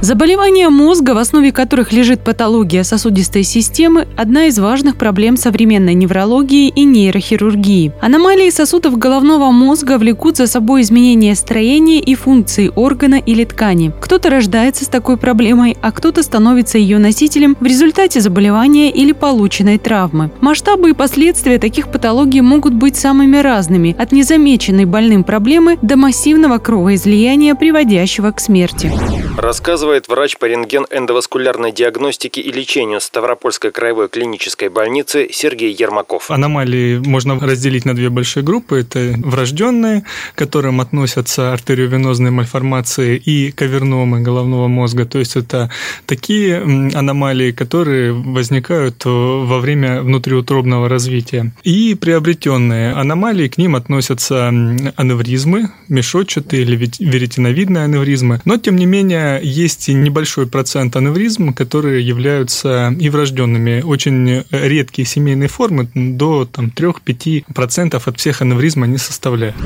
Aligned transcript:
Заболевания 0.00 0.68
мозга, 0.68 1.10
в 1.10 1.18
основе 1.18 1.50
которых 1.50 1.92
лежит 1.92 2.20
патология 2.20 2.84
сосудистой 2.84 3.42
системы, 3.42 4.06
одна 4.16 4.46
из 4.46 4.56
важных 4.56 4.96
проблем 4.96 5.36
современной 5.36 5.94
неврологии 5.94 6.68
и 6.68 6.84
нейрохирургии. 6.84 7.92
Аномалии 8.00 8.48
сосудов 8.50 8.96
головного 8.96 9.50
мозга 9.50 9.98
влекут 9.98 10.36
за 10.36 10.46
собой 10.46 10.82
изменение 10.82 11.34
строения 11.34 11.98
и 11.98 12.14
функции 12.14 12.70
органа 12.76 13.16
или 13.16 13.42
ткани. 13.42 13.92
Кто-то 14.00 14.30
рождается 14.30 14.84
с 14.84 14.88
такой 14.88 15.16
проблемой, 15.16 15.76
а 15.82 15.90
кто-то 15.90 16.22
становится 16.22 16.78
ее 16.78 16.98
носителем 16.98 17.56
в 17.58 17.66
результате 17.66 18.20
заболевания 18.20 18.92
или 18.92 19.10
полученной 19.10 19.78
травмы. 19.78 20.30
Масштабы 20.40 20.90
и 20.90 20.94
последствия 20.94 21.58
таких 21.58 21.90
патологий 21.90 22.40
могут 22.40 22.72
быть 22.72 22.94
самыми 22.94 23.38
разными, 23.38 23.96
от 23.98 24.12
незамеченной 24.12 24.84
больным 24.84 25.24
проблемы 25.24 25.76
до 25.82 25.96
массивного 25.96 26.58
кровоизлияния, 26.58 27.56
приводящего 27.56 28.30
к 28.30 28.38
смерти. 28.38 28.92
Рассказывай 29.36 29.87
рассказывает 29.88 30.08
врач 30.08 30.36
по 30.36 30.44
рентген-эндоваскулярной 30.44 31.72
диагностике 31.72 32.40
и 32.40 32.52
лечению 32.52 33.00
Ставропольской 33.00 33.70
краевой 33.70 34.08
клинической 34.08 34.68
больницы 34.68 35.28
Сергей 35.32 35.72
Ермаков. 35.72 36.30
Аномалии 36.30 36.98
можно 36.98 37.38
разделить 37.40 37.86
на 37.86 37.94
две 37.94 38.10
большие 38.10 38.42
группы. 38.42 38.80
Это 38.80 39.14
врожденные, 39.18 40.04
к 40.34 40.38
которым 40.38 40.80
относятся 40.80 41.52
артериовенозные 41.52 42.30
мальформации 42.30 43.16
и 43.16 43.50
каверномы 43.50 44.20
головного 44.20 44.68
мозга. 44.68 45.06
То 45.06 45.18
есть 45.18 45.36
это 45.36 45.70
такие 46.06 46.58
аномалии, 46.94 47.52
которые 47.52 48.12
возникают 48.12 49.04
во 49.04 49.58
время 49.58 50.02
внутриутробного 50.02 50.88
развития. 50.88 51.52
И 51.64 51.94
приобретенные 51.94 52.92
аномалии, 52.92 53.48
к 53.48 53.58
ним 53.58 53.74
относятся 53.74 54.48
аневризмы, 54.48 55.70
мешочатые 55.88 56.62
или 56.62 56.76
веретиновидные 56.76 57.84
аневризмы. 57.84 58.40
Но, 58.44 58.58
тем 58.58 58.76
не 58.76 58.86
менее, 58.86 59.40
есть 59.42 59.77
есть 59.78 59.88
небольшой 59.88 60.46
процент 60.46 60.96
аневризм, 60.96 61.52
которые 61.52 62.06
являются 62.06 62.94
и 62.98 63.08
врожденными. 63.08 63.82
Очень 63.82 64.44
редкие 64.50 65.06
семейные 65.06 65.48
формы, 65.48 65.88
до 65.94 66.44
там, 66.44 66.72
3-5% 66.74 68.02
от 68.04 68.18
всех 68.18 68.42
аневризм 68.42 68.82
они 68.82 68.98
составляют. 68.98 69.56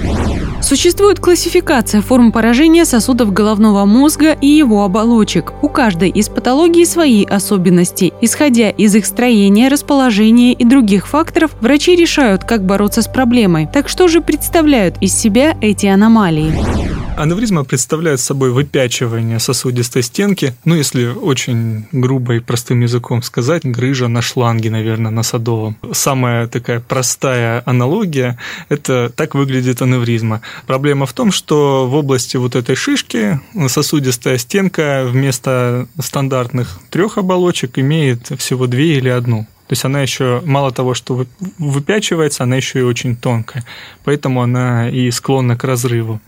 Существует 0.60 1.18
классификация 1.18 2.02
форм 2.02 2.30
поражения 2.30 2.84
сосудов 2.84 3.32
головного 3.32 3.84
мозга 3.84 4.32
и 4.32 4.46
его 4.46 4.84
оболочек. 4.84 5.52
У 5.62 5.68
каждой 5.68 6.10
из 6.10 6.28
патологий 6.28 6.86
свои 6.86 7.24
особенности. 7.24 8.12
Исходя 8.20 8.70
из 8.70 8.94
их 8.94 9.06
строения, 9.06 9.68
расположения 9.68 10.52
и 10.52 10.64
других 10.64 11.08
факторов, 11.08 11.50
врачи 11.60 11.96
решают, 11.96 12.44
как 12.44 12.64
бороться 12.64 13.02
с 13.02 13.08
проблемой. 13.08 13.68
Так 13.72 13.88
что 13.88 14.08
же 14.08 14.20
представляют 14.20 14.96
из 15.00 15.14
себя 15.14 15.56
эти 15.60 15.86
аномалии? 15.86 16.52
Аневризма 17.16 17.64
представляет 17.64 18.20
собой 18.20 18.50
выпячивание 18.52 19.38
сосудистой 19.38 20.01
стенки, 20.02 20.54
ну, 20.64 20.74
если 20.74 21.06
очень 21.06 21.86
грубо 21.92 22.34
и 22.34 22.40
простым 22.40 22.80
языком 22.80 23.22
сказать, 23.22 23.64
грыжа 23.64 24.08
на 24.08 24.22
шланге, 24.22 24.70
наверное, 24.70 25.10
на 25.10 25.22
садовом. 25.22 25.76
Самая 25.92 26.46
такая 26.46 26.80
простая 26.80 27.62
аналогия– 27.66 28.38
это 28.68 29.10
так 29.14 29.34
выглядит 29.34 29.82
аневризма. 29.82 30.42
Проблема 30.66 31.06
в 31.06 31.12
том, 31.12 31.32
что 31.32 31.86
в 31.88 31.94
области 31.94 32.36
вот 32.36 32.56
этой 32.56 32.74
шишки 32.74 33.40
сосудистая 33.68 34.38
стенка 34.38 35.04
вместо 35.06 35.86
стандартных 35.98 36.80
трех 36.90 37.18
оболочек 37.18 37.78
имеет 37.78 38.28
всего 38.38 38.66
две 38.66 38.98
или 38.98 39.08
одну. 39.08 39.46
То 39.72 39.74
есть 39.74 39.86
она 39.86 40.02
еще 40.02 40.42
мало 40.44 40.70
того, 40.70 40.92
что 40.92 41.24
выпячивается, 41.56 42.42
она 42.44 42.56
еще 42.56 42.80
и 42.80 42.82
очень 42.82 43.16
тонкая. 43.16 43.64
Поэтому 44.04 44.42
она 44.42 44.90
и 44.90 45.10
склонна 45.10 45.56
к 45.56 45.64
разрыву. 45.64 46.20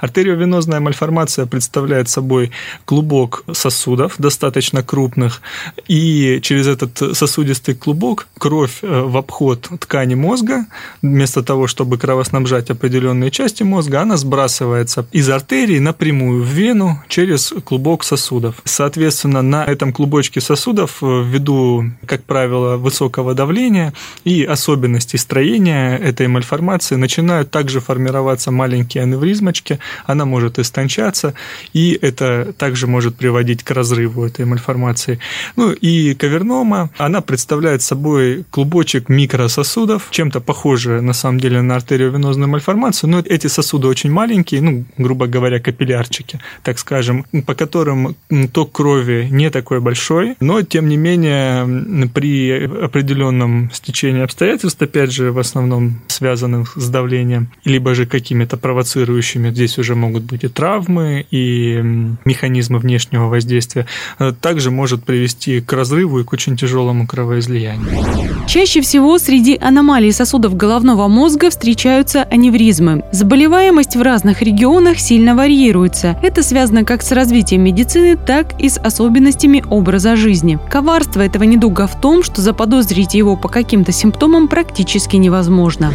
Артериовенозная 0.00 0.80
мальформация 0.80 1.44
представляет 1.44 2.08
собой 2.08 2.52
клубок 2.86 3.44
сосудов, 3.52 4.14
достаточно 4.16 4.82
крупных, 4.82 5.42
и 5.88 6.40
через 6.40 6.68
этот 6.68 7.14
сосудистый 7.14 7.74
клубок 7.74 8.28
кровь 8.38 8.78
э, 8.80 9.02
в 9.02 9.18
обход 9.18 9.68
ткани 9.78 10.14
мозга, 10.14 10.64
вместо 11.02 11.42
того, 11.42 11.66
чтобы 11.66 11.98
кровоснабжать 11.98 12.70
определенные 12.70 13.30
части 13.30 13.62
мозга, 13.62 14.00
она 14.00 14.16
сбрасывается 14.16 15.06
из 15.12 15.28
артерии 15.28 15.80
напрямую 15.80 16.42
в 16.42 16.46
вену 16.46 17.02
через 17.08 17.52
клубок 17.62 18.04
сосудов. 18.04 18.62
Соответственно, 18.64 19.42
на 19.42 19.66
этом 19.66 19.92
клубочке 19.92 20.40
сосудов, 20.40 21.02
э, 21.02 21.22
ввиду, 21.22 21.84
как 22.06 22.24
правило, 22.24 22.85
высокого 22.86 23.34
давления 23.34 23.92
и 24.24 24.44
особенностей 24.44 25.18
строения 25.18 25.98
этой 25.98 26.28
мальформации 26.28 26.94
начинают 26.94 27.50
также 27.50 27.80
формироваться 27.80 28.52
маленькие 28.52 29.02
аневризмочки, 29.02 29.78
она 30.06 30.24
может 30.24 30.58
истончаться, 30.58 31.34
и 31.74 31.98
это 32.00 32.52
также 32.56 32.86
может 32.86 33.16
приводить 33.16 33.64
к 33.64 33.70
разрыву 33.72 34.24
этой 34.24 34.44
мальформации. 34.44 35.18
Ну 35.56 35.72
и 35.72 36.14
кавернома, 36.14 36.90
она 36.96 37.20
представляет 37.20 37.82
собой 37.82 38.44
клубочек 38.50 39.08
микрососудов, 39.08 40.08
чем-то 40.10 40.40
похожие 40.40 41.00
на 41.00 41.12
самом 41.12 41.40
деле 41.40 41.62
на 41.62 41.74
артериовенозную 41.74 42.48
мальформацию, 42.48 43.10
но 43.10 43.18
эти 43.18 43.48
сосуды 43.48 43.88
очень 43.88 44.12
маленькие, 44.12 44.62
ну, 44.62 44.84
грубо 44.96 45.26
говоря, 45.26 45.58
капиллярчики, 45.58 46.38
так 46.62 46.78
скажем, 46.78 47.24
по 47.46 47.54
которым 47.54 48.14
ток 48.52 48.70
крови 48.70 49.26
не 49.30 49.50
такой 49.50 49.80
большой, 49.80 50.36
но 50.38 50.62
тем 50.62 50.88
не 50.88 50.96
менее 50.96 52.08
при 52.14 52.66
определенном 52.84 53.70
стечении 53.72 54.22
обстоятельств, 54.22 54.80
опять 54.80 55.12
же, 55.12 55.32
в 55.32 55.38
основном 55.38 56.00
связанных 56.08 56.76
с 56.76 56.88
давлением, 56.88 57.48
либо 57.64 57.94
же 57.94 58.06
какими-то 58.06 58.56
провоцирующими, 58.56 59.50
здесь 59.50 59.78
уже 59.78 59.94
могут 59.94 60.24
быть 60.24 60.44
и 60.44 60.48
травмы, 60.48 61.26
и 61.30 61.80
механизмы 62.24 62.78
внешнего 62.78 63.26
воздействия, 63.26 63.86
э, 64.18 64.32
также 64.40 64.70
может 64.70 65.04
привести 65.04 65.60
к 65.60 65.72
разрыву 65.72 66.20
и 66.20 66.24
к 66.24 66.32
очень 66.32 66.56
тяжелому 66.56 67.06
кровоизлиянию. 67.06 68.04
Чаще 68.46 68.80
всего 68.80 69.18
среди 69.18 69.58
аномалий 69.60 70.12
сосудов 70.12 70.56
головного 70.56 71.08
мозга 71.08 71.50
встречаются 71.50 72.22
аневризмы. 72.22 73.04
Заболеваемость 73.12 73.96
в 73.96 74.02
разных 74.02 74.40
регионах 74.42 75.00
сильно 75.00 75.34
варьируется. 75.34 76.16
Это 76.22 76.42
связано 76.42 76.84
как 76.84 77.02
с 77.02 77.12
развитием 77.12 77.62
медицины, 77.62 78.16
так 78.16 78.60
и 78.60 78.68
с 78.68 78.78
особенностями 78.78 79.64
образа 79.68 80.16
жизни. 80.16 80.58
Коварство 80.70 81.22
этого 81.22 81.42
недуга 81.42 81.86
в 81.86 82.00
том, 82.00 82.22
что 82.22 82.40
за 82.40 82.52
заподозрить 82.56 83.12
его 83.12 83.36
по 83.36 83.48
каким-то 83.48 83.92
симптомам 83.92 84.48
практически 84.48 85.16
невозможно. 85.16 85.92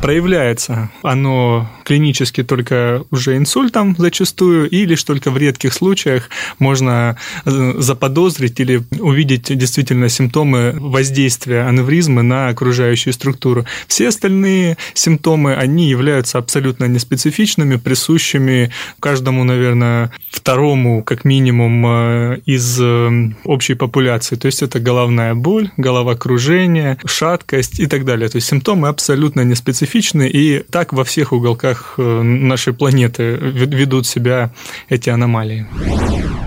Проявляется 0.00 0.90
оно 1.02 1.68
клинически 1.84 2.42
только 2.42 3.02
уже 3.10 3.36
инсультом 3.36 3.96
зачастую, 3.98 4.68
и 4.68 4.84
лишь 4.84 5.02
только 5.02 5.30
в 5.30 5.38
редких 5.38 5.72
случаях 5.72 6.28
можно 6.58 7.16
э, 7.46 7.74
заподозрить 7.78 8.60
или 8.60 8.82
увидеть 9.00 9.56
действительно 9.56 10.08
симптомы 10.08 10.74
воздействия 10.78 11.62
аневризмы 11.62 12.22
на 12.22 12.48
окружающую 12.48 13.14
структуру. 13.14 13.64
Все 13.86 14.08
остальные 14.08 14.76
симптомы, 14.94 15.54
они 15.54 15.88
являются 15.88 16.38
абсолютно 16.38 16.84
неспецифичными, 16.84 17.76
присущими 17.76 18.70
каждому, 19.00 19.44
наверное, 19.44 20.12
второму, 20.30 21.02
как 21.02 21.24
минимум, 21.24 21.86
э, 21.86 22.40
из 22.44 22.78
э, 22.80 23.32
общей 23.44 23.74
популяции. 23.74 24.36
То 24.36 24.46
есть 24.46 24.62
это 24.62 24.78
головная 24.78 25.34
боль, 25.34 25.70
головокружение, 25.88 26.98
шаткость 27.06 27.80
и 27.80 27.86
так 27.86 28.04
далее. 28.04 28.28
То 28.28 28.36
есть 28.36 28.48
симптомы 28.48 28.88
абсолютно 28.88 29.40
неспецифичны, 29.40 30.28
и 30.28 30.62
так 30.70 30.92
во 30.92 31.02
всех 31.02 31.32
уголках 31.32 31.94
э, 31.96 32.22
нашей 32.22 32.74
планеты 32.74 33.36
ведут 33.82 34.06
себя 34.06 34.50
эти 34.90 35.08
аномалии. 35.08 35.66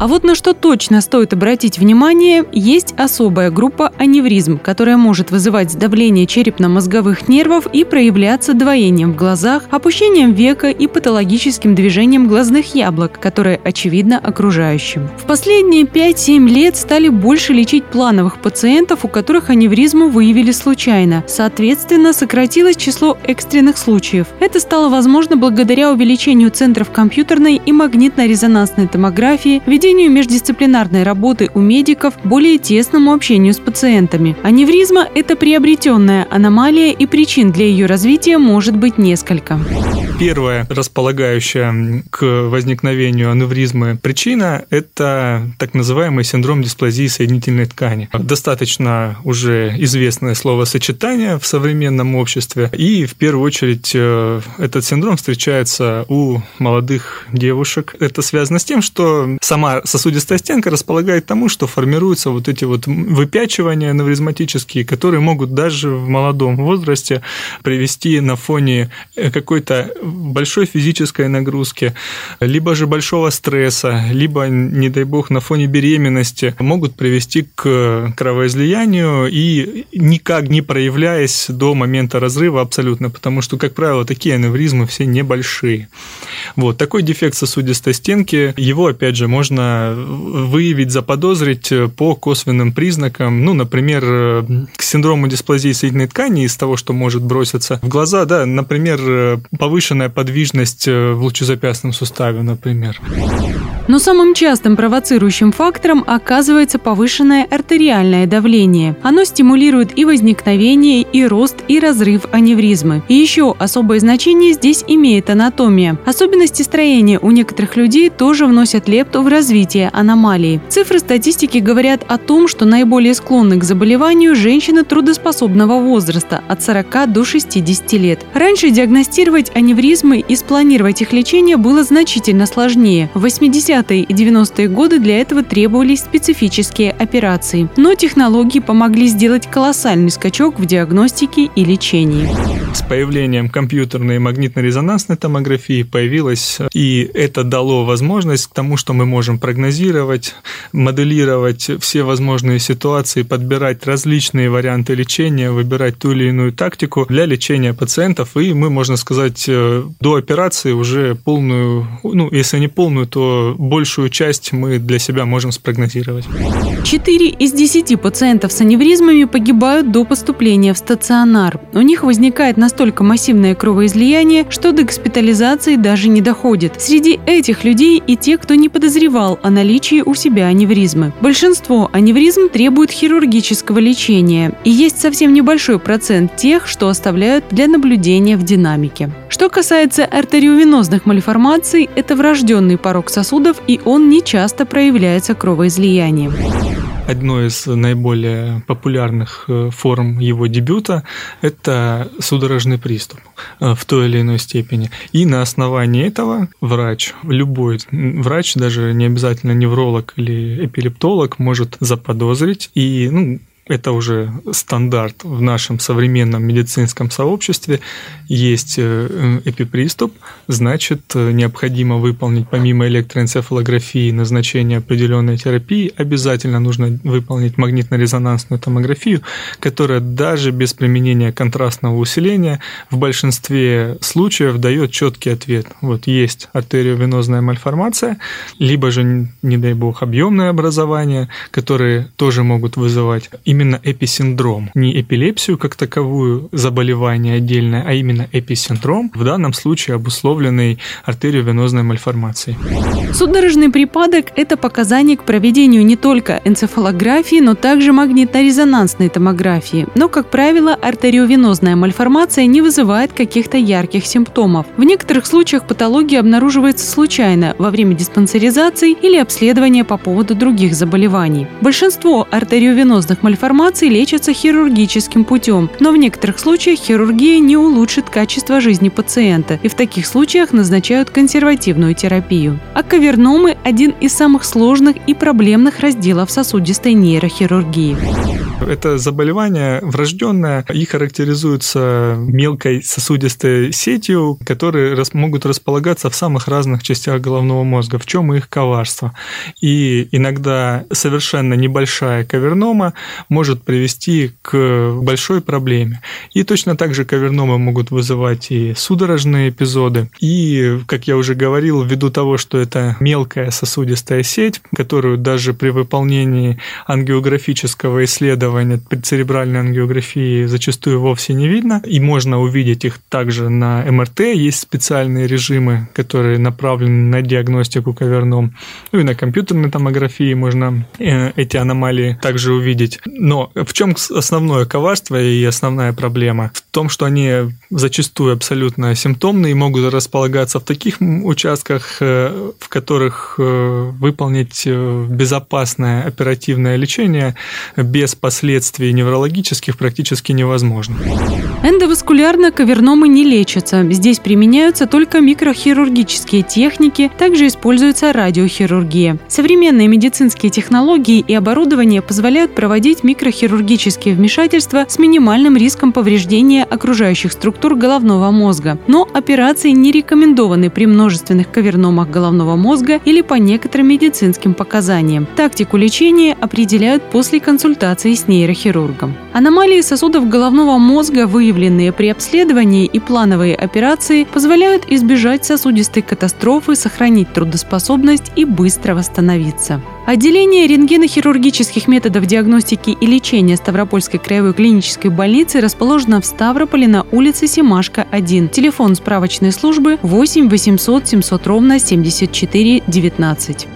А 0.01 0.07
вот 0.07 0.23
на 0.23 0.34
что 0.34 0.53
точно 0.53 1.00
стоит 1.00 1.31
обратить 1.31 1.78
внимание, 1.78 2.44
есть 2.51 2.95
особая 2.97 3.51
группа 3.51 3.91
аневризм, 4.00 4.57
которая 4.57 4.97
может 4.97 5.30
вызывать 5.30 5.69
сдавление 5.69 6.25
черепно-мозговых 6.25 7.27
нервов 7.27 7.68
и 7.71 7.83
проявляться 7.83 8.56
двоением 8.56 9.13
в 9.13 9.15
глазах, 9.15 9.65
опущением 9.69 10.33
века 10.33 10.71
и 10.71 10.88
патологическим 10.88 11.75
движением 11.75 12.27
глазных 12.27 12.74
яблок, 12.74 13.19
которое 13.19 13.62
очевидно 13.63 14.18
окружающим. 14.18 15.07
В 15.19 15.27
последние 15.27 15.83
5-7 15.83 16.48
лет 16.48 16.77
стали 16.77 17.09
больше 17.09 17.53
лечить 17.53 17.86
плановых 17.86 18.39
пациентов, 18.39 19.06
у 19.06 19.07
которых 19.07 19.51
аневризму 19.51 20.09
выявили 20.09 20.51
случайно. 20.51 21.24
Соответственно, 21.27 22.13
сократилось 22.13 22.75
число 22.75 23.19
экстренных 23.24 23.77
случаев. 23.77 24.25
Это 24.39 24.59
стало 24.62 24.89
возможно 24.89 25.38
благодаря 25.38 25.92
увеличению 25.92 26.50
центров 26.50 26.89
компьютерной 26.89 27.62
и 27.63 27.71
магнитно-резонансной 27.71 28.88
томографии, 28.88 29.62
введению 29.68 29.90
проведению 29.91 30.11
междисциплинарной 30.11 31.03
работы 31.03 31.49
у 31.53 31.59
медиков, 31.59 32.13
более 32.23 32.57
тесному 32.57 33.11
общению 33.11 33.53
с 33.53 33.59
пациентами. 33.59 34.38
Аневризма– 34.41 35.05
это 35.15 35.35
приобретенная 35.35 36.25
аномалия, 36.31 36.93
и 36.93 37.05
причин 37.05 37.51
для 37.51 37.65
ее 37.65 37.88
развития 37.88 38.38
может 38.38 38.77
быть 38.77 38.97
несколько. 38.97 39.59
Первая 40.21 40.67
располагающая 40.69 42.03
к 42.11 42.23
возникновению 42.23 43.31
аневризмы 43.31 43.97
причина– 43.97 44.63
это 44.69 45.41
так 45.57 45.73
называемый 45.73 46.23
синдром 46.23 46.61
дисплазии 46.61 47.07
соединительной 47.07 47.65
ткани. 47.65 48.07
Достаточно 48.13 49.17
уже 49.23 49.73
известное 49.79 50.35
словосочетание 50.35 51.39
в 51.39 51.45
современном 51.47 52.15
обществе. 52.15 52.69
И 52.77 53.07
в 53.07 53.15
первую 53.15 53.43
очередь 53.43 53.93
э, 53.95 54.41
этот 54.59 54.85
синдром 54.85 55.17
встречается 55.17 56.05
у 56.07 56.38
молодых 56.59 57.25
девушек. 57.33 57.95
Это 57.99 58.21
связано 58.21 58.59
с 58.59 58.63
тем, 58.63 58.83
что 58.83 59.27
сама 59.41 59.81
сосудистая 59.83 60.38
стенка 60.38 60.69
располагает 60.69 61.25
тому, 61.25 61.50
что 61.50 61.68
формируются 61.68 62.30
вот 62.30 62.48
эти 62.48 62.66
вот 62.66 62.88
выпячивания 62.88 63.92
аневризматические, 63.92 64.86
которые 64.86 65.22
могут 65.22 65.54
даже 65.54 65.89
в 65.89 66.07
молодом 66.07 66.57
возрасте 66.57 67.22
привести 67.63 68.19
на 68.19 68.36
фоне 68.36 68.92
какой-то 69.16 69.92
большой 70.01 70.66
физической 70.66 71.28
нагрузки, 71.28 71.94
либо 72.39 72.75
же 72.75 72.88
большого 72.88 73.30
стресса, 73.30 74.06
либо, 74.12 74.48
не 74.48 74.89
дай 74.89 75.04
бог, 75.04 75.30
на 75.30 75.39
фоне 75.39 75.68
беременности, 75.68 76.56
могут 76.60 76.95
привести 76.95 77.48
к 77.56 78.13
кровоизлиянию 78.16 79.27
и 79.31 79.86
никак 79.94 80.50
не 80.50 80.62
проявляясь 80.62 81.48
до 81.50 81.74
момента 81.75 82.19
разрыва 82.19 82.62
абсолютно, 82.62 83.10
потому 83.10 83.42
что, 83.42 83.57
как 83.57 83.74
правило, 83.74 84.06
такие 84.06 84.36
аневризмы 84.36 84.88
все 84.88 85.06
небольшие. 85.06 85.89
Вот 86.56 86.77
такой 86.77 87.04
дефект 87.04 87.36
сосудистой 87.36 87.94
стенки, 87.94 88.54
его, 88.57 88.88
опять 88.88 89.16
же, 89.16 89.27
можно 89.27 89.70
выявить, 89.95 90.91
заподозрить 90.91 91.71
по 91.97 92.15
косвенным 92.15 92.71
признакам, 92.73 93.45
ну, 93.45 93.53
например, 93.53 94.01
к 94.75 94.81
синдрому 94.81 95.27
дисплазии 95.27 95.71
соединительной 95.71 96.07
ткани 96.07 96.45
из 96.45 96.56
того, 96.57 96.77
что 96.77 96.94
может 96.94 97.23
броситься 97.23 97.79
в 97.81 97.88
глаза, 97.88 98.25
да, 98.25 98.45
например, 98.45 99.39
повышенная 99.57 100.09
подвижность 100.09 100.88
в 100.88 101.18
лучезапястном 101.21 101.94
суставе, 101.94 102.41
например. 102.41 103.00
Но 103.91 103.99
самым 103.99 104.33
частым 104.33 104.77
провоцирующим 104.77 105.51
фактором 105.51 106.05
оказывается 106.07 106.79
повышенное 106.79 107.45
артериальное 107.51 108.25
давление. 108.25 108.95
Оно 109.03 109.25
стимулирует 109.25 109.99
и 109.99 110.05
возникновение, 110.05 111.01
и 111.01 111.25
рост, 111.25 111.57
и 111.67 111.77
разрыв 111.77 112.21
аневризмы. 112.31 113.03
И 113.09 113.15
еще 113.15 113.53
особое 113.59 113.99
значение 113.99 114.53
здесь 114.53 114.85
имеет 114.88 115.29
анатомия. 115.29 115.97
Особенности 116.05 116.61
строения 116.61 117.19
у 117.19 117.31
некоторых 117.31 117.75
людей 117.75 118.09
тоже 118.09 118.45
вносят 118.45 118.88
лепту 118.88 119.23
в 119.23 119.27
развитие 119.27 119.89
аномалии. 119.91 120.61
Цифры 120.69 120.99
статистики 120.99 121.57
говорят 121.57 122.05
о 122.07 122.17
том, 122.17 122.47
что 122.47 122.63
наиболее 122.63 123.13
склонны 123.13 123.57
к 123.59 123.65
заболеванию 123.65 124.35
женщины 124.35 124.85
трудоспособного 124.85 125.81
возраста 125.81 126.41
от 126.47 126.63
40 126.63 127.11
до 127.11 127.25
60 127.25 127.91
лет. 127.99 128.25
Раньше 128.33 128.69
диагностировать 128.69 129.51
аневризмы 129.53 130.19
и 130.19 130.38
спланировать 130.38 131.01
их 131.01 131.11
лечение 131.11 131.57
было 131.57 131.83
значительно 131.83 132.45
сложнее. 132.45 133.09
В 133.13 133.19
80 133.19 133.81
80-е 133.81 134.01
и 134.01 134.13
90-е 134.13 134.68
годы 134.68 135.00
для 135.00 135.19
этого 135.19 135.44
требовались 135.44 136.01
специфические 136.01 136.92
операции. 136.92 137.69
Но 137.78 137.95
технологии 137.95 138.60
помогли 138.60 139.07
сделать 139.07 139.50
колоссальный 139.50 140.12
скачок 140.12 140.60
в 140.60 140.66
диагностике 140.66 141.50
и 141.56 141.66
лечении. 141.66 142.30
С 142.74 142.81
появлением 142.83 143.50
компьютерной 143.50 144.19
магнитно-резонансной 144.19 145.18
томографии 145.18 145.83
появилась, 145.83 146.60
и 146.74 147.10
это 147.13 147.44
дало 147.44 147.86
возможность 147.86 148.48
к 148.48 148.54
тому, 148.54 148.78
что 148.78 148.94
мы 148.94 149.06
можем 149.06 149.39
прогнозировать, 149.39 150.36
моделировать 150.72 151.69
все 151.81 152.04
возможные 152.04 152.60
ситуации, 152.60 153.24
подбирать 153.24 153.86
различные 153.86 154.50
варианты 154.50 154.95
лечения, 154.95 155.51
выбирать 155.51 155.98
ту 155.98 156.12
или 156.12 156.30
иную 156.30 156.54
тактику 156.54 157.06
для 157.10 157.25
лечения 157.25 157.74
пациентов, 157.74 158.38
и 158.38 158.54
мы, 158.54 158.69
можно 158.69 158.95
сказать, 158.95 159.45
э, 159.48 159.84
до 160.00 160.16
операции 160.16 160.72
уже 160.72 161.16
полную, 161.16 161.88
ну, 162.04 162.30
если 162.31 162.60
не 162.60 162.69
полную, 162.69 163.06
то 163.06 163.56
большую 163.62 164.10
часть 164.10 164.54
мы 164.54 164.80
для 164.80 164.98
себя 164.98 165.25
можем 165.25 165.52
спрогнозировать. 165.52 166.25
Четыре 166.84 167.28
из 167.28 167.54
десяти 167.54 167.96
пациентов 167.96 168.52
с 168.52 168.60
аневризмами 168.62 169.25
погибают 169.25 169.92
до 169.92 170.04
поступления 170.04 170.74
в 170.74 170.78
стационар. 170.80 171.60
У 171.74 171.81
них 171.81 172.04
возникает 172.04 172.58
настолько 172.58 173.04
массивное 173.04 173.54
кровоизлияние, 173.54 174.48
что 174.50 174.72
до 174.72 174.84
госпитализации 174.84 175.75
даже 175.75 176.10
не 176.10 176.22
доходит. 176.22 176.81
Среди 176.81 177.19
этих 177.28 177.63
людей 177.63 178.02
и 178.06 178.16
те, 178.18 178.40
кто 178.40 178.56
не 178.56 178.68
подозревал 178.68 179.40
о 179.44 179.52
наличии 179.52 180.02
у 180.02 180.16
себя 180.16 180.48
аневризмы. 180.48 181.13
Большинство 181.22 181.90
аневризм 181.94 182.50
требует 182.50 182.90
хирургического 182.90 183.78
лечения, 183.78 184.54
и 184.63 184.72
есть 184.72 185.00
совсем 185.00 185.34
небольшой 185.34 185.78
процент 185.78 186.36
тех, 186.36 186.68
что 186.68 186.90
оставляют 186.90 187.46
для 187.52 187.68
наблюдения 187.68 188.38
в 188.38 188.44
динамике. 188.44 189.12
Что 189.30 189.50
касается 189.50 190.06
артериовенозных 190.06 191.06
мальформаций, 191.06 191.90
это 191.96 192.16
врожденный 192.16 192.78
порог 192.78 193.10
сосудов, 193.10 193.50
и 193.68 193.80
он 193.86 194.09
не 194.09 194.24
часто 194.24 194.65
проявляется 194.65 195.33
кровоизлиянием. 195.36 196.33
Одной 197.07 197.48
из 197.48 197.65
наиболее 197.65 198.63
популярных 198.68 199.45
э, 199.48 199.69
форм 199.71 200.19
его 200.19 200.48
дебюта– 200.48 201.03
это 201.42 202.09
судорожный 202.19 202.77
приступ 202.77 203.19
э, 203.59 203.74
в 203.74 203.83
той 203.86 204.07
или 204.07 204.21
иной 204.21 204.39
степени. 204.39 204.92
И 205.12 205.25
на 205.25 205.42
основании 205.42 206.07
этого 206.07 206.48
врач, 206.62 207.13
любой 207.24 207.80
врач, 207.92 208.53
даже 208.56 208.94
не 208.94 209.06
обязательно 209.06 209.51
невролог 209.51 210.13
или 210.15 210.65
эпилептолог, 210.65 211.39
может 211.39 211.75
заподозрить 211.80 212.69
и 212.75 213.09
ну, 213.12 213.39
это 213.66 213.92
уже 213.92 214.31
стандарт 214.52 215.24
в 215.24 215.42
нашем 215.42 215.80
современном 215.80 216.44
медицинском 216.44 217.12
сообществе, 217.12 217.80
есть 218.28 218.75
э, 218.78 219.40
эпиприступ, 219.46 220.13
значит, 220.48 221.02
э, 221.16 221.31
необходимо 221.31 221.98
выполнить 221.98 222.48
помимо 222.50 222.88
электроэнцефалографии 222.88 224.12
назначение 224.12 224.80
определенной 224.80 225.38
терапии, 225.38 225.94
обязательно 225.96 226.60
нужно 226.60 227.00
выполнить 227.04 227.58
магнитно-резонансную 227.58 228.60
томографию, 228.60 229.22
которая 229.60 230.00
даже 230.00 230.52
без 230.52 230.74
применения 230.74 231.31
контрастного 231.31 231.98
усиления 231.98 232.60
в 232.90 232.98
большинстве 232.98 233.98
случаев 234.02 234.58
дает 234.58 234.92
четкий 234.92 235.30
ответ. 235.30 235.68
Вот 235.81 236.08
есть 236.08 236.50
артериовенозная 236.54 237.42
мальформация, 237.42 238.18
либо 238.60 238.92
же, 238.92 239.30
не 239.42 239.58
дай 239.58 239.74
бог, 239.74 240.02
объемное 240.02 240.50
образование, 240.50 241.30
которые 241.52 242.08
тоже 242.16 242.44
могут 242.44 242.75
вызывать 242.75 243.30
именно 243.51 243.80
эписиндром. 243.83 244.69
Не 244.74 245.00
эпилепсию 245.01 245.57
как 245.57 245.75
таковую, 245.75 246.50
заболевание 246.53 247.36
отдельное, 247.36 247.83
а 247.86 247.94
именно 247.94 248.27
эписиндром, 248.31 249.12
в 249.13 249.24
данном 249.25 249.53
случае 249.53 249.95
обусловленный 249.95 250.80
артериовенозной 251.03 251.83
мальформацией. 251.83 252.57
Судорожный 253.13 253.69
припадок– 253.69 254.27
это 254.38 254.56
показание 254.56 255.18
к 255.18 255.24
проведению 255.24 255.86
не 255.86 255.98
только 255.98 256.42
энцефалографии, 256.45 257.42
но 257.42 257.56
также 257.56 257.92
магнитно-резонансной 257.92 259.09
томографии. 259.09 259.86
Но, 259.95 260.07
как 260.07 260.30
правило, 260.30 260.74
артериовенозная 260.74 261.75
мальформация 261.75 262.46
не 262.46 262.62
вызывает 262.62 263.12
каких-то 263.12 263.58
ярких 263.58 264.05
симптомов. 264.05 264.65
В 264.77 264.84
некоторых 264.84 265.25
случаях 265.25 265.67
патология 265.67 266.22
обнаруживается 266.22 266.89
случайно 266.89 267.53
во 267.58 267.70
время 267.70 267.96
диспансеризации 267.96 268.93
или 268.93 269.17
обследования 269.17 269.84
по 269.84 269.98
поводу 269.98 270.36
других 270.36 270.74
заболеваний. 270.74 271.48
Большинство 271.60 272.25
артериовенозных 272.31 273.24
мальформаций 273.24 273.40
мальформации 273.41 273.89
лечатся 273.89 274.33
хирургическим 274.33 275.25
путем, 275.25 275.71
но 275.79 275.91
в 275.91 275.98
некоторых 275.98 276.38
случаях 276.38 276.77
хирургия 276.77 277.39
не 277.39 277.57
улучшит 277.57 278.07
качество 278.07 278.62
жизни 278.62 278.89
пациента, 278.89 279.60
и 279.63 279.67
в 279.67 279.74
таких 279.74 280.05
случаях 280.05 280.53
назначают 280.53 281.10
консервативную 281.10 281.95
терапию. 281.95 282.60
А 282.75 282.83
каверномы– 282.83 283.57
один 283.63 283.95
из 284.00 284.13
самых 284.13 284.43
сложных 284.43 284.98
и 285.07 285.15
проблемных 285.15 285.79
разделов 285.79 286.29
сосудистой 286.29 286.93
нейрохирургии. 286.93 287.98
Это 288.68 288.98
заболевание 289.00 289.80
врожденное 289.82 290.63
и 290.72 290.86
характеризуется 290.86 292.15
мелкой 292.18 292.84
сосудистой 292.84 293.74
сетью, 293.74 294.38
которые 294.46 295.01
могут 295.13 295.46
располагаться 295.46 296.10
в 296.10 296.15
самых 296.15 296.48
разных 296.48 296.84
частях 296.84 297.20
головного 297.22 297.63
мозга. 297.63 297.98
В 297.98 298.06
чем 298.06 298.34
их 298.34 298.50
коварство? 298.50 299.13
И 299.62 300.08
иногда 300.12 300.86
совершенно 300.91 301.56
небольшая 301.56 302.24
кавернома 302.24 302.94
может 303.30 303.63
привести 303.63 304.32
к 304.41 304.94
большой 305.01 305.41
проблеме. 305.41 306.01
И 306.34 306.44
точно 306.44 306.77
так 306.77 306.94
же 306.94 307.03
каверномы 307.03 307.58
могут 307.58 307.89
вызывать 307.89 308.51
и 308.51 308.74
судорожные 308.75 309.50
эпизоды. 309.50 310.10
И, 310.20 310.80
как 310.86 311.08
я 311.08 311.18
уже 311.18 311.34
говорил, 311.34 311.82
ввиду 311.84 312.12
того, 312.12 312.38
что 312.38 312.60
это 312.60 312.96
мелкая 313.00 313.50
сосудистая 313.50 314.24
сеть, 314.24 314.62
которую 314.75 315.18
даже 315.18 315.53
при 315.53 315.70
выполнении 315.70 316.60
ангиографического 316.86 318.06
исследования 318.06 318.51
исследования 318.62 319.01
церебральной 319.01 319.60
ангиографии 319.60 320.46
зачастую 320.46 321.00
вовсе 321.00 321.34
не 321.34 321.48
видно, 321.48 321.82
и 321.86 322.00
можно 322.00 322.39
увидеть 322.39 322.86
их 322.86 323.00
также 323.10 323.50
на 323.50 323.84
МРТ. 323.89 324.20
Есть 324.20 324.60
специальные 324.60 325.27
режимы, 325.27 325.88
которые 325.94 326.38
направлены 326.38 327.10
на 327.10 327.22
диагностику 327.22 327.94
каверном. 327.94 328.56
Ну 328.91 329.00
и 329.00 329.03
на 329.03 329.15
компьютерной 329.15 329.72
томографии 329.72 330.34
можно 330.34 330.86
э, 331.00 331.32
эти 331.36 331.58
аномалии 331.58 332.18
также 332.22 332.53
увидеть. 332.53 333.00
Но 333.06 333.51
в 333.56 333.74
чем 333.74 333.96
основное 334.15 334.65
коварство 334.65 335.22
и 335.22 335.44
основная 335.44 335.94
проблема? 335.94 336.51
В 336.53 336.62
том, 336.72 336.89
что 336.89 337.06
они 337.06 337.51
зачастую 337.70 338.34
абсолютно 338.34 338.96
симптомные 338.96 339.51
и 339.51 339.56
могут 339.56 339.94
располагаться 339.94 340.60
в 340.60 340.63
таких 340.63 341.01
участках, 341.01 341.98
э, 342.01 342.51
в 342.60 342.70
которых 342.70 343.36
э, 343.38 343.91
выполнить 344.00 344.65
безопасное 344.65 346.03
оперативное 346.03 346.75
лечение 346.75 347.36
без 347.75 348.15
последствий 348.15 348.40
последствий 348.41 348.91
неврологических 348.91 349.77
практически 349.77 350.31
невозможно. 350.31 350.95
Эндоваскулярно 351.63 352.51
каверномы 352.51 353.07
не 353.07 353.24
лечатся. 353.24 353.86
Здесь 353.91 354.17
применяются 354.17 354.88
только 354.88 355.19
микрохирургические 355.19 356.41
техники, 356.41 357.12
также 357.19 357.45
используется 357.45 358.12
радиохирургия. 358.12 359.19
Современные 359.27 359.88
медицинские 359.88 360.50
технологии 360.50 361.24
и 361.27 361.36
оборудование 361.36 362.01
позволяют 362.01 362.55
проводить 362.55 363.03
микрохирургические 363.03 364.15
вмешательства 364.15 364.86
с 364.89 364.98
минимальным 364.98 365.55
риском 365.55 365.93
повреждения 365.93 366.63
окружающих 366.63 367.33
структур 367.33 367.75
головного 367.75 368.31
мозга. 368.31 368.79
Но 368.88 369.07
операции 369.13 369.69
не 369.69 369.91
рекомендованы 369.91 370.71
при 370.71 370.88
множественных 370.88 371.51
каверномах 371.51 372.10
головного 372.10 372.55
мозга 372.55 373.00
или 373.05 373.21
по 373.21 373.36
некоторым 373.36 373.89
медицинским 373.89 374.55
показаниям. 374.55 375.27
Тактику 375.36 375.77
лечения 375.77 376.36
определяют 376.41 377.03
после 377.12 377.39
консультации 377.39 378.15
с 378.15 378.30
нейрохирургом. 378.31 379.15
Аномалии 379.33 379.81
сосудов 379.81 380.27
головного 380.29 380.77
мозга, 380.77 381.27
выявленные 381.27 381.91
при 381.91 382.09
обследовании 382.09 382.85
и 382.85 383.00
плановые 383.00 383.55
операции, 383.55 384.23
позволяют 384.23 384.83
избежать 384.89 385.45
сосудистой 385.45 386.01
катастрофы, 386.01 386.75
сохранить 386.75 387.33
трудоспособность 387.33 388.31
и 388.35 388.45
быстро 388.45 388.95
восстановиться. 388.95 389.81
Отделение 390.05 390.67
рентгенохирургических 390.67 391.88
методов 391.88 392.25
диагностики 392.25 392.89
и 392.89 393.05
лечения 393.05 393.55
Ставропольской 393.55 394.19
краевой 394.19 394.53
клинической 394.53 395.11
больницы 395.11 395.61
расположено 395.61 396.21
в 396.21 396.25
Ставрополе 396.25 396.88
на 396.88 397.05
улице 397.11 397.47
Семашка, 397.47 398.07
1. 398.11 398.50
Телефон 398.50 398.95
справочной 398.95 399.51
службы 399.51 400.00
8 400.01 400.50
800 400.50 401.07
700 401.07 401.47
ровно 401.47 401.79
74 401.79 402.83
19. 402.88 403.67